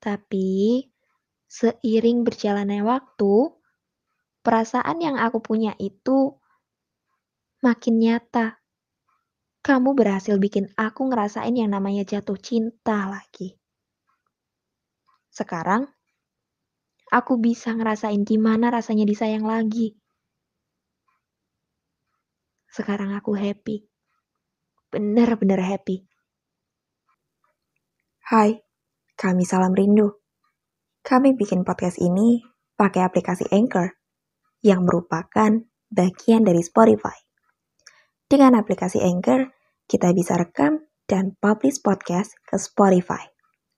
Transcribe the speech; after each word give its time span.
Tapi, 0.00 0.88
seiring 1.44 2.24
berjalannya 2.24 2.80
waktu, 2.80 3.52
perasaan 4.40 4.96
yang 5.04 5.16
aku 5.20 5.44
punya 5.44 5.76
itu 5.76 6.40
makin 7.60 8.00
nyata. 8.00 8.56
Kamu 9.60 9.92
berhasil 9.92 10.40
bikin 10.40 10.72
aku 10.72 11.12
ngerasain 11.12 11.52
yang 11.52 11.76
namanya 11.76 12.00
jatuh 12.08 12.40
cinta 12.40 13.12
lagi. 13.12 13.60
Sekarang, 15.28 15.84
aku 17.12 17.36
bisa 17.36 17.76
ngerasain 17.76 18.24
gimana 18.24 18.72
rasanya 18.72 19.04
disayang 19.04 19.44
lagi. 19.44 20.00
Sekarang 22.72 23.12
aku 23.12 23.36
happy. 23.36 23.84
Bener-bener 24.88 25.60
happy. 25.60 26.08
Hai, 28.30 28.62
kami 29.20 29.44
Salam 29.44 29.76
Rindu. 29.76 30.16
Kami 31.04 31.36
bikin 31.36 31.60
podcast 31.60 32.00
ini 32.00 32.40
pakai 32.72 33.04
aplikasi 33.04 33.44
Anchor, 33.52 34.00
yang 34.64 34.88
merupakan 34.88 35.60
bagian 35.92 36.40
dari 36.40 36.64
Spotify. 36.64 37.12
Dengan 38.24 38.56
aplikasi 38.56 39.04
Anchor, 39.04 39.52
kita 39.84 40.16
bisa 40.16 40.40
rekam 40.40 40.88
dan 41.04 41.36
publish 41.36 41.84
podcast 41.84 42.32
ke 42.48 42.56
Spotify. 42.56 43.28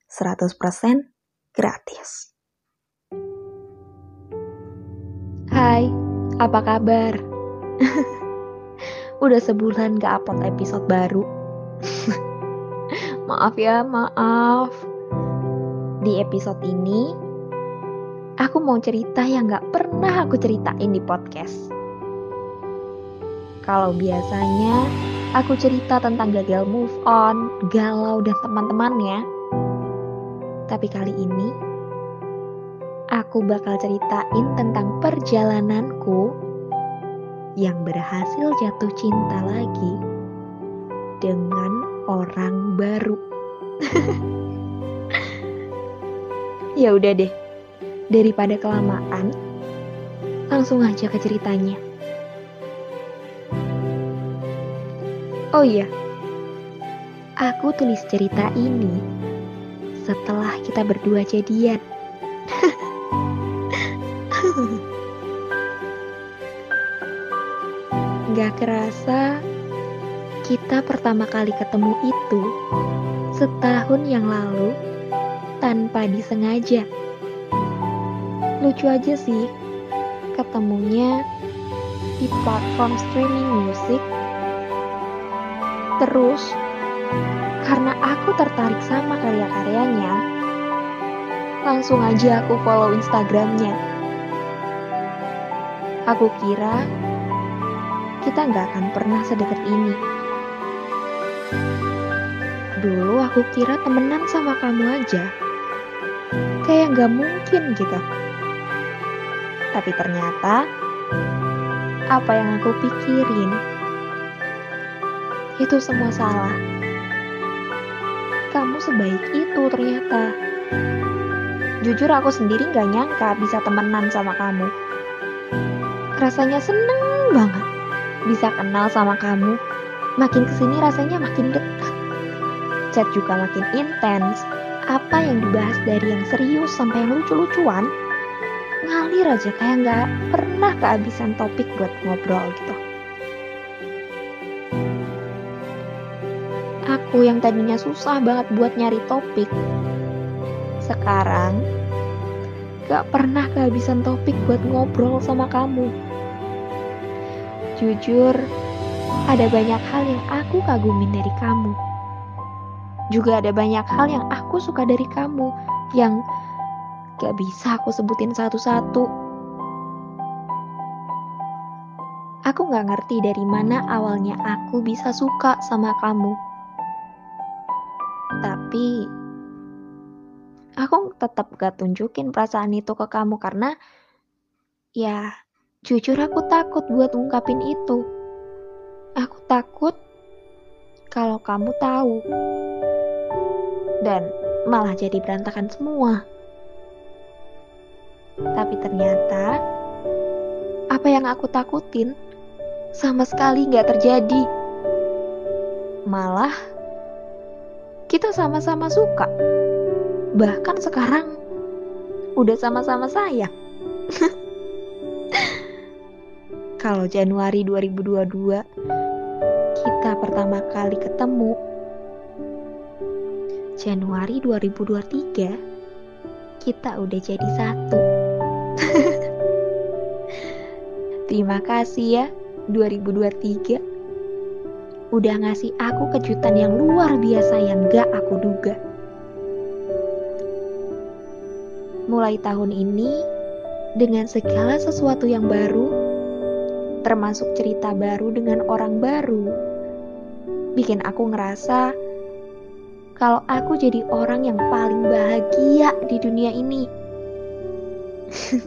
100% 0.06 1.11
gratis. 1.50 2.39
Hai, 5.50 5.91
apa 6.39 6.61
kabar? 6.62 7.19
Udah 9.24 9.41
sebulan 9.42 9.98
gak 9.98 10.22
upload 10.22 10.47
episode 10.47 10.86
baru. 10.86 11.27
maaf 13.30 13.58
ya, 13.58 13.83
maaf. 13.83 14.92
Di 16.03 16.19
episode 16.19 16.58
ini, 16.67 17.14
aku 18.34 18.58
mau 18.58 18.75
cerita 18.83 19.22
yang 19.22 19.47
gak 19.47 19.62
pernah 19.70 20.27
aku 20.27 20.34
ceritain 20.34 20.91
di 20.91 20.98
podcast. 20.98 21.70
Kalau 23.62 23.95
biasanya 23.95 24.83
aku 25.39 25.55
cerita 25.55 26.03
tentang 26.03 26.34
gagal 26.34 26.67
move 26.67 26.91
on, 27.06 27.47
galau 27.70 28.19
dan 28.19 28.34
teman-temannya. 28.42 29.23
Tapi 30.67 30.91
kali 30.91 31.14
ini 31.14 31.55
aku 33.14 33.39
bakal 33.47 33.78
ceritain 33.78 34.47
tentang 34.58 34.98
perjalananku 34.98 36.34
yang 37.55 37.78
berhasil 37.86 38.50
jatuh 38.58 38.91
cinta 38.98 39.39
lagi 39.47 39.95
dengan 41.23 41.70
orang 42.11 42.75
baru. 42.75 43.14
ya 46.73 46.97
udah 46.97 47.12
deh, 47.12 47.28
daripada 48.09 48.56
kelamaan, 48.56 49.28
langsung 50.48 50.81
aja 50.81 51.05
ke 51.09 51.19
ceritanya. 51.20 51.77
Oh 55.52 55.61
iya, 55.61 55.85
aku 57.36 57.77
tulis 57.77 58.01
cerita 58.08 58.48
ini 58.57 58.89
setelah 60.08 60.57
kita 60.64 60.80
berdua 60.80 61.29
jadian. 61.29 61.77
Gak 68.33 68.64
kerasa, 68.64 69.36
kita 70.48 70.80
pertama 70.80 71.29
kali 71.29 71.52
ketemu 71.52 71.92
itu 72.01 72.42
setahun 73.36 74.08
yang 74.08 74.25
lalu 74.25 74.73
tanpa 75.62 76.11
disengaja. 76.11 76.83
Lucu 78.58 78.90
aja 78.90 79.14
sih, 79.14 79.46
ketemunya 80.34 81.23
di 82.18 82.27
platform 82.42 82.98
streaming 82.98 83.70
musik 83.70 84.02
Terus, 86.02 86.42
karena 87.62 87.95
aku 88.02 88.34
tertarik 88.34 88.83
sama 88.83 89.14
karya-karyanya, 89.22 90.12
langsung 91.62 92.02
aja 92.02 92.42
aku 92.42 92.58
follow 92.67 92.90
Instagramnya. 92.90 93.70
Aku 96.11 96.27
kira 96.42 96.83
kita 98.27 98.51
nggak 98.51 98.67
akan 98.74 98.86
pernah 98.90 99.22
sedekat 99.22 99.62
ini. 99.62 99.95
Dulu 102.83 103.22
aku 103.22 103.46
kira 103.55 103.78
temenan 103.86 104.27
sama 104.27 104.58
kamu 104.58 105.06
aja. 105.06 105.42
Kayak 106.72 106.96
nggak 106.96 107.12
mungkin 107.12 107.62
gitu. 107.77 107.98
Tapi 109.77 109.92
ternyata, 109.92 110.64
apa 112.08 112.33
yang 112.33 112.56
aku 112.56 112.72
pikirin 112.80 113.52
itu 115.60 115.77
semua 115.84 116.08
salah. 116.08 116.56
Kamu 118.56 118.80
sebaik 118.80 119.20
itu 119.36 119.68
ternyata. 119.68 120.33
Jujur 121.84 122.08
aku 122.08 122.33
sendiri 122.33 122.64
gak 122.72 122.89
nyangka 122.89 123.36
bisa 123.36 123.60
temenan 123.68 124.08
sama 124.08 124.33
kamu. 124.40 124.72
Rasanya 126.24 126.56
seneng 126.56 127.36
banget 127.36 127.66
bisa 128.25 128.49
kenal 128.49 128.88
sama 128.88 129.20
kamu. 129.20 129.60
Makin 130.16 130.49
ke 130.49 130.52
sini 130.56 130.81
rasanya 130.81 131.20
makin 131.20 131.52
dekat. 131.52 131.94
Chat 132.96 133.04
juga 133.12 133.44
makin 133.44 133.60
intens. 133.76 134.40
Apa 134.91 135.23
yang 135.23 135.38
dibahas 135.38 135.79
dari 135.87 136.11
yang 136.11 136.26
serius 136.26 136.75
sampai 136.75 137.06
yang 137.06 137.23
lucu-lucuan, 137.23 137.87
ngalir 138.82 139.31
aja 139.31 139.50
kayak 139.55 139.87
gak 139.87 140.06
pernah 140.35 140.73
kehabisan 140.82 141.38
topik 141.38 141.70
buat 141.79 141.93
ngobrol 142.03 142.50
gitu. 142.59 142.75
Aku 146.91 147.23
yang 147.23 147.38
tadinya 147.38 147.79
susah 147.79 148.19
banget 148.19 148.50
buat 148.59 148.75
nyari 148.75 148.99
topik, 149.06 149.47
sekarang 150.82 151.62
gak 152.91 153.06
pernah 153.14 153.47
kehabisan 153.55 154.03
topik 154.03 154.35
buat 154.50 154.61
ngobrol 154.67 155.23
sama 155.23 155.47
kamu. 155.47 155.94
Jujur, 157.79 158.35
ada 159.31 159.47
banyak 159.47 159.82
hal 159.94 160.03
yang 160.11 160.25
aku 160.26 160.59
kagumin 160.67 161.14
dari 161.14 161.32
kamu. 161.38 161.92
Juga 163.12 163.44
ada 163.44 163.52
banyak 163.52 163.84
hal 163.84 164.08
yang 164.08 164.25
aku 164.32 164.56
suka 164.56 164.88
dari 164.88 165.05
kamu 165.12 165.52
yang 165.93 166.25
gak 167.20 167.37
bisa 167.37 167.76
aku 167.76 167.93
sebutin 167.93 168.32
satu-satu. 168.32 169.05
Aku 172.49 172.61
gak 172.72 172.88
ngerti 172.88 173.20
dari 173.20 173.44
mana 173.44 173.84
awalnya 173.87 174.34
aku 174.40 174.81
bisa 174.81 175.12
suka 175.12 175.61
sama 175.62 175.93
kamu 176.00 176.32
tapi 178.40 179.05
aku 180.81 181.12
tetap 181.20 181.52
gak 181.60 181.76
tunjukin 181.76 182.32
perasaan 182.32 182.72
itu 182.72 182.96
ke 182.96 183.06
kamu 183.06 183.37
karena 183.37 183.76
ya 184.96 185.37
jujur 185.84 186.16
aku 186.16 186.48
takut 186.48 186.88
buat 186.88 187.12
ungkapin 187.12 187.60
itu. 187.60 188.00
Aku 189.12 189.38
takut 189.44 189.92
kalau 191.12 191.37
kamu 191.44 191.69
tahu 191.76 192.25
dan 194.02 194.26
malah 194.66 194.93
jadi 194.99 195.22
berantakan 195.22 195.70
semua. 195.70 196.26
Tapi 198.37 198.75
ternyata 198.82 199.62
apa 200.90 201.06
yang 201.08 201.25
aku 201.25 201.46
takutin 201.49 202.12
sama 202.93 203.25
sekali 203.25 203.64
gak 203.70 203.96
terjadi. 203.96 204.43
Malah 206.04 206.52
kita 208.10 208.34
sama-sama 208.34 208.93
suka. 208.93 209.25
Bahkan 210.37 210.76
sekarang 210.82 211.26
udah 212.37 212.56
sama-sama 212.58 213.08
sayang. 213.08 213.52
Kalau 216.82 217.06
Januari 217.06 217.62
2022 217.62 218.58
kita 219.82 220.10
pertama 220.19 220.58
kali 220.75 220.99
ketemu, 220.99 221.54
Januari 223.82 224.38
2023 224.38 226.62
kita 226.62 227.02
udah 227.02 227.19
jadi 227.19 227.49
satu. 227.58 227.99
Terima 231.26 231.58
kasih 231.58 232.06
ya 232.06 232.31
2023 232.70 235.11
udah 235.11 235.34
ngasih 235.34 235.75
aku 235.82 236.14
kejutan 236.14 236.55
yang 236.55 236.79
luar 236.79 237.19
biasa 237.19 237.58
yang 237.58 237.90
gak 237.90 238.06
aku 238.14 238.38
duga. 238.38 238.79
Mulai 242.06 242.38
tahun 242.38 242.70
ini, 242.70 243.11
dengan 243.99 244.31
segala 244.31 244.78
sesuatu 244.78 245.26
yang 245.26 245.50
baru, 245.50 245.90
termasuk 247.02 247.50
cerita 247.58 247.99
baru 247.99 248.31
dengan 248.31 248.62
orang 248.62 249.02
baru, 249.02 249.50
bikin 250.78 251.02
aku 251.02 251.35
ngerasa 251.35 251.99
kalau 253.22 253.38
aku 253.46 253.78
jadi 253.78 254.02
orang 254.10 254.50
yang 254.50 254.58
paling 254.58 255.06
bahagia 255.06 255.94
di 256.10 256.19
dunia 256.19 256.50
ini. 256.50 256.90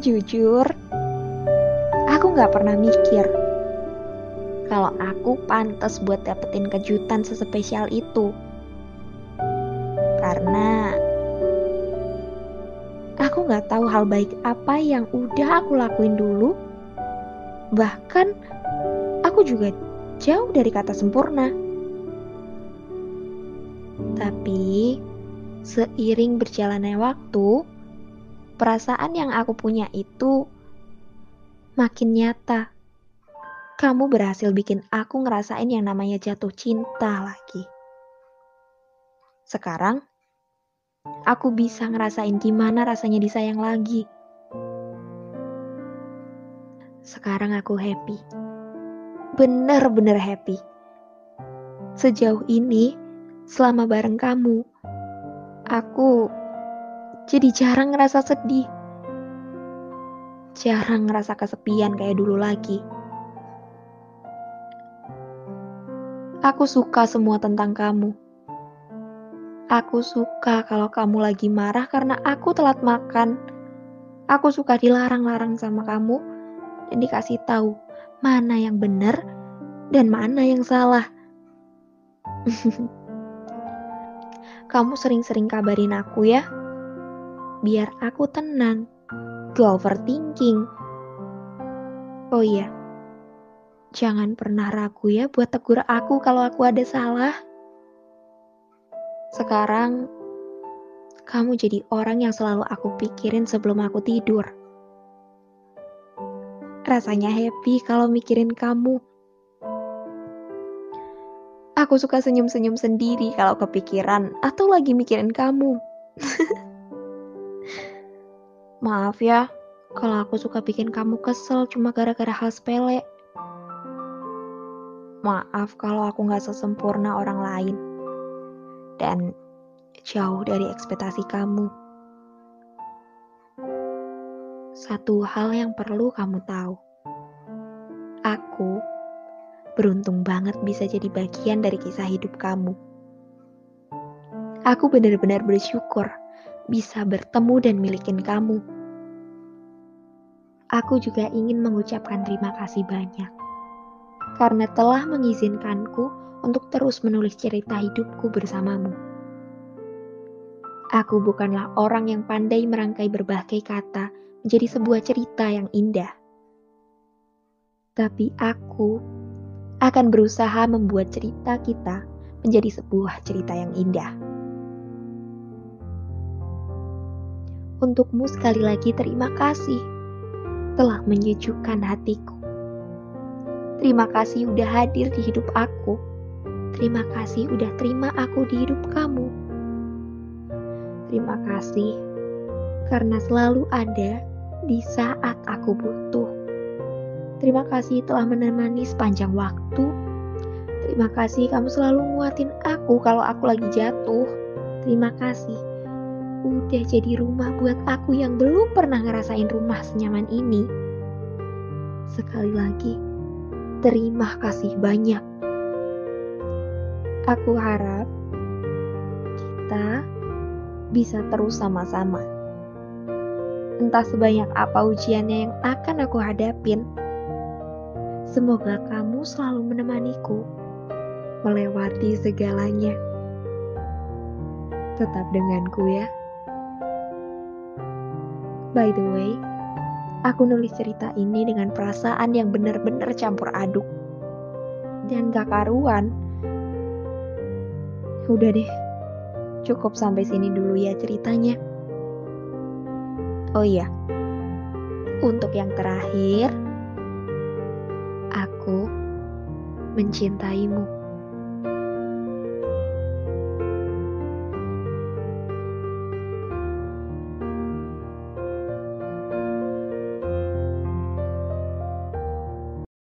Jujur, 0.00 0.64
aku 2.08 2.26
gak 2.32 2.56
pernah 2.56 2.72
mikir 2.72 3.28
kalau 4.72 4.96
aku 4.96 5.36
pantas 5.44 6.00
buat 6.00 6.24
dapetin 6.24 6.72
kejutan 6.72 7.20
sespesial 7.20 7.84
itu. 7.92 8.32
Karena 10.24 10.96
aku 13.20 13.44
gak 13.44 13.68
tahu 13.68 13.92
hal 13.92 14.08
baik 14.08 14.32
apa 14.48 14.80
yang 14.80 15.04
udah 15.12 15.60
aku 15.60 15.76
lakuin 15.76 16.16
dulu. 16.16 16.56
Bahkan 17.76 18.32
aku 19.20 19.44
juga 19.44 19.68
jauh 20.16 20.48
dari 20.56 20.72
kata 20.72 20.96
sempurna. 20.96 21.65
Seiring 25.76 26.40
berjalannya 26.40 26.96
waktu, 26.96 27.68
perasaan 28.56 29.12
yang 29.12 29.28
aku 29.36 29.52
punya 29.52 29.92
itu 29.92 30.48
makin 31.76 32.16
nyata. 32.16 32.72
Kamu 33.76 34.08
berhasil 34.08 34.56
bikin 34.56 34.80
aku 34.88 35.20
ngerasain 35.20 35.68
yang 35.68 35.84
namanya 35.84 36.16
jatuh 36.16 36.48
cinta 36.48 37.28
lagi. 37.28 37.68
Sekarang, 39.44 40.00
aku 41.28 41.52
bisa 41.52 41.84
ngerasain 41.84 42.40
gimana 42.40 42.88
rasanya 42.88 43.20
disayang 43.20 43.60
lagi. 43.60 44.08
Sekarang 47.04 47.52
aku 47.52 47.76
happy. 47.76 48.16
Bener-bener 49.36 50.16
happy. 50.16 50.56
Sejauh 52.00 52.48
ini, 52.48 52.96
selama 53.44 53.84
bareng 53.84 54.16
kamu, 54.16 54.64
aku 55.66 56.30
jadi 57.26 57.50
jarang 57.50 57.90
ngerasa 57.90 58.22
sedih. 58.22 58.66
Jarang 60.56 61.10
ngerasa 61.10 61.36
kesepian 61.36 61.98
kayak 61.98 62.16
dulu 62.16 62.38
lagi. 62.38 62.80
Aku 66.46 66.64
suka 66.64 67.04
semua 67.10 67.42
tentang 67.42 67.74
kamu. 67.74 68.14
Aku 69.66 69.98
suka 69.98 70.62
kalau 70.62 70.86
kamu 70.86 71.18
lagi 71.26 71.50
marah 71.50 71.90
karena 71.90 72.14
aku 72.22 72.54
telat 72.54 72.78
makan. 72.86 73.34
Aku 74.30 74.54
suka 74.54 74.78
dilarang-larang 74.78 75.58
sama 75.58 75.82
kamu 75.82 76.22
dan 76.90 76.98
dikasih 77.02 77.42
tahu 77.46 77.74
mana 78.22 78.54
yang 78.58 78.78
benar 78.78 79.18
dan 79.90 80.06
mana 80.06 80.46
yang 80.46 80.62
salah. 80.62 81.10
Kamu 84.66 84.98
sering-sering 84.98 85.46
kabarin 85.46 85.94
aku 85.94 86.26
ya. 86.26 86.42
Biar 87.62 87.94
aku 88.02 88.26
tenang. 88.26 88.90
Gak 89.54 89.80
overthinking. 89.80 90.66
Oh 92.34 92.42
iya. 92.42 92.68
Jangan 93.96 94.36
pernah 94.36 94.68
ragu 94.68 95.08
ya 95.08 95.30
buat 95.30 95.48
tegur 95.48 95.80
aku 95.86 96.20
kalau 96.20 96.44
aku 96.44 96.66
ada 96.66 96.82
salah. 96.82 97.32
Sekarang, 99.32 100.10
kamu 101.26 101.58
jadi 101.58 101.80
orang 101.94 102.22
yang 102.22 102.34
selalu 102.34 102.66
aku 102.66 102.94
pikirin 102.98 103.46
sebelum 103.46 103.82
aku 103.82 104.02
tidur. 104.02 104.46
Rasanya 106.86 107.34
happy 107.34 107.82
kalau 107.82 108.06
mikirin 108.06 108.54
kamu. 108.54 109.02
Aku 111.76 112.00
suka 112.00 112.24
senyum-senyum 112.24 112.72
sendiri 112.80 113.36
kalau 113.36 113.52
kepikiran 113.60 114.32
atau 114.40 114.64
lagi 114.64 114.96
mikirin 114.96 115.28
kamu. 115.28 115.76
Maaf 118.86 119.20
ya, 119.20 119.52
kalau 119.92 120.24
aku 120.24 120.40
suka 120.40 120.64
bikin 120.64 120.88
kamu 120.88 121.20
kesel 121.20 121.68
cuma 121.68 121.92
gara-gara 121.92 122.32
hal 122.32 122.48
sepele. 122.48 123.04
Maaf 125.20 125.76
kalau 125.76 126.08
aku 126.08 126.24
gak 126.24 126.48
sesempurna 126.48 127.12
orang 127.20 127.44
lain. 127.44 127.76
Dan 128.96 129.36
jauh 130.00 130.48
dari 130.48 130.64
ekspektasi 130.72 131.28
kamu. 131.28 131.68
Satu 134.72 135.28
hal 135.28 135.52
yang 135.52 135.76
perlu 135.76 136.08
kamu 136.08 136.40
tahu. 136.48 136.72
Aku 138.24 138.95
beruntung 139.76 140.24
banget 140.24 140.56
bisa 140.64 140.88
jadi 140.88 141.06
bagian 141.12 141.60
dari 141.60 141.76
kisah 141.76 142.08
hidup 142.08 142.34
kamu. 142.40 142.72
Aku 144.66 144.90
benar-benar 144.90 145.46
bersyukur 145.46 146.10
bisa 146.66 147.06
bertemu 147.06 147.54
dan 147.62 147.76
milikin 147.78 148.18
kamu. 148.18 148.58
Aku 150.74 150.98
juga 150.98 151.30
ingin 151.30 151.62
mengucapkan 151.62 152.26
terima 152.26 152.50
kasih 152.58 152.82
banyak 152.90 153.30
karena 154.34 154.66
telah 154.74 155.06
mengizinkanku 155.06 156.10
untuk 156.42 156.68
terus 156.74 157.00
menulis 157.06 157.38
cerita 157.38 157.78
hidupku 157.78 158.28
bersamamu. 158.28 158.92
Aku 160.94 161.18
bukanlah 161.18 161.70
orang 161.74 162.10
yang 162.10 162.22
pandai 162.22 162.62
merangkai 162.66 163.10
berbagai 163.10 163.62
kata 163.62 164.10
menjadi 164.46 164.66
sebuah 164.78 165.00
cerita 165.02 165.50
yang 165.50 165.66
indah. 165.74 166.10
Tapi 167.96 168.30
aku 168.38 169.15
akan 169.84 170.08
berusaha 170.08 170.64
membuat 170.64 171.12
cerita 171.12 171.60
kita 171.60 172.00
menjadi 172.46 172.80
sebuah 172.80 173.20
cerita 173.28 173.52
yang 173.52 173.72
indah. 173.76 174.12
Untukmu 177.84 178.24
sekali 178.24 178.64
lagi 178.64 178.96
terima 178.96 179.28
kasih 179.36 179.80
telah 180.80 181.04
menyejukkan 181.04 181.84
hatiku. 181.84 182.36
Terima 183.76 184.08
kasih 184.08 184.48
udah 184.48 184.64
hadir 184.64 185.12
di 185.12 185.20
hidup 185.20 185.44
aku. 185.52 186.00
Terima 186.72 187.04
kasih 187.12 187.48
udah 187.52 187.68
terima 187.76 188.08
aku 188.16 188.48
di 188.48 188.64
hidup 188.64 188.80
kamu. 188.96 189.28
Terima 191.12 191.36
kasih 191.44 192.00
karena 192.88 193.20
selalu 193.28 193.68
ada 193.68 194.24
di 194.64 194.80
saat 194.80 195.36
aku 195.44 195.76
butuh. 195.76 196.35
Terima 197.36 197.68
kasih 197.68 198.00
telah 198.08 198.24
menemani 198.24 198.88
sepanjang 198.88 199.36
waktu. 199.36 199.86
Terima 200.86 201.12
kasih 201.12 201.52
kamu 201.52 201.68
selalu 201.68 202.00
nguatin 202.16 202.48
aku 202.64 202.96
kalau 203.02 203.20
aku 203.20 203.52
lagi 203.52 203.66
jatuh. 203.74 204.24
Terima 204.86 205.12
kasih 205.18 205.58
udah 206.46 206.82
jadi 206.86 207.18
rumah 207.18 207.50
buat 207.58 207.74
aku 207.90 208.14
yang 208.14 208.38
belum 208.38 208.70
pernah 208.72 209.02
ngerasain 209.02 209.50
rumah 209.50 209.82
senyaman 209.82 210.30
ini. 210.30 210.62
Sekali 212.06 212.54
lagi, 212.54 212.94
terima 213.82 214.38
kasih 214.38 214.78
banyak. 214.78 215.20
Aku 217.26 217.58
harap 217.58 218.06
kita 219.42 220.06
bisa 220.94 221.18
terus 221.34 221.58
sama-sama. 221.58 222.22
Entah 223.82 224.06
sebanyak 224.06 224.48
apa 224.54 224.86
ujiannya 224.94 225.50
yang 225.50 225.54
akan 225.66 226.06
aku 226.06 226.22
hadapin, 226.22 226.86
Semoga 228.36 228.76
kamu 228.92 229.24
selalu 229.24 229.72
menemaniku 229.72 230.44
melewati 231.40 232.20
segalanya. 232.20 232.92
Tetap 235.00 235.24
denganku 235.32 235.88
ya. 235.88 236.04
By 238.76 238.92
the 238.92 239.00
way, 239.08 239.32
aku 240.28 240.44
nulis 240.44 240.68
cerita 240.76 241.16
ini 241.16 241.48
dengan 241.48 241.72
perasaan 241.72 242.36
yang 242.36 242.52
benar-benar 242.52 243.08
campur 243.16 243.48
aduk. 243.56 243.88
Dan 245.08 245.32
gak 245.32 245.48
karuan. 245.48 246.12
Udah 248.28 248.52
deh, 248.52 248.68
cukup 249.64 249.96
sampai 249.96 250.28
sini 250.28 250.52
dulu 250.52 250.76
ya 250.76 250.92
ceritanya. 251.00 251.56
Oh 253.56 253.64
iya, 253.64 253.88
untuk 255.24 255.56
yang 255.56 255.72
terakhir, 255.72 256.65
aku 258.66 258.90
mencintaimu. 259.94 260.95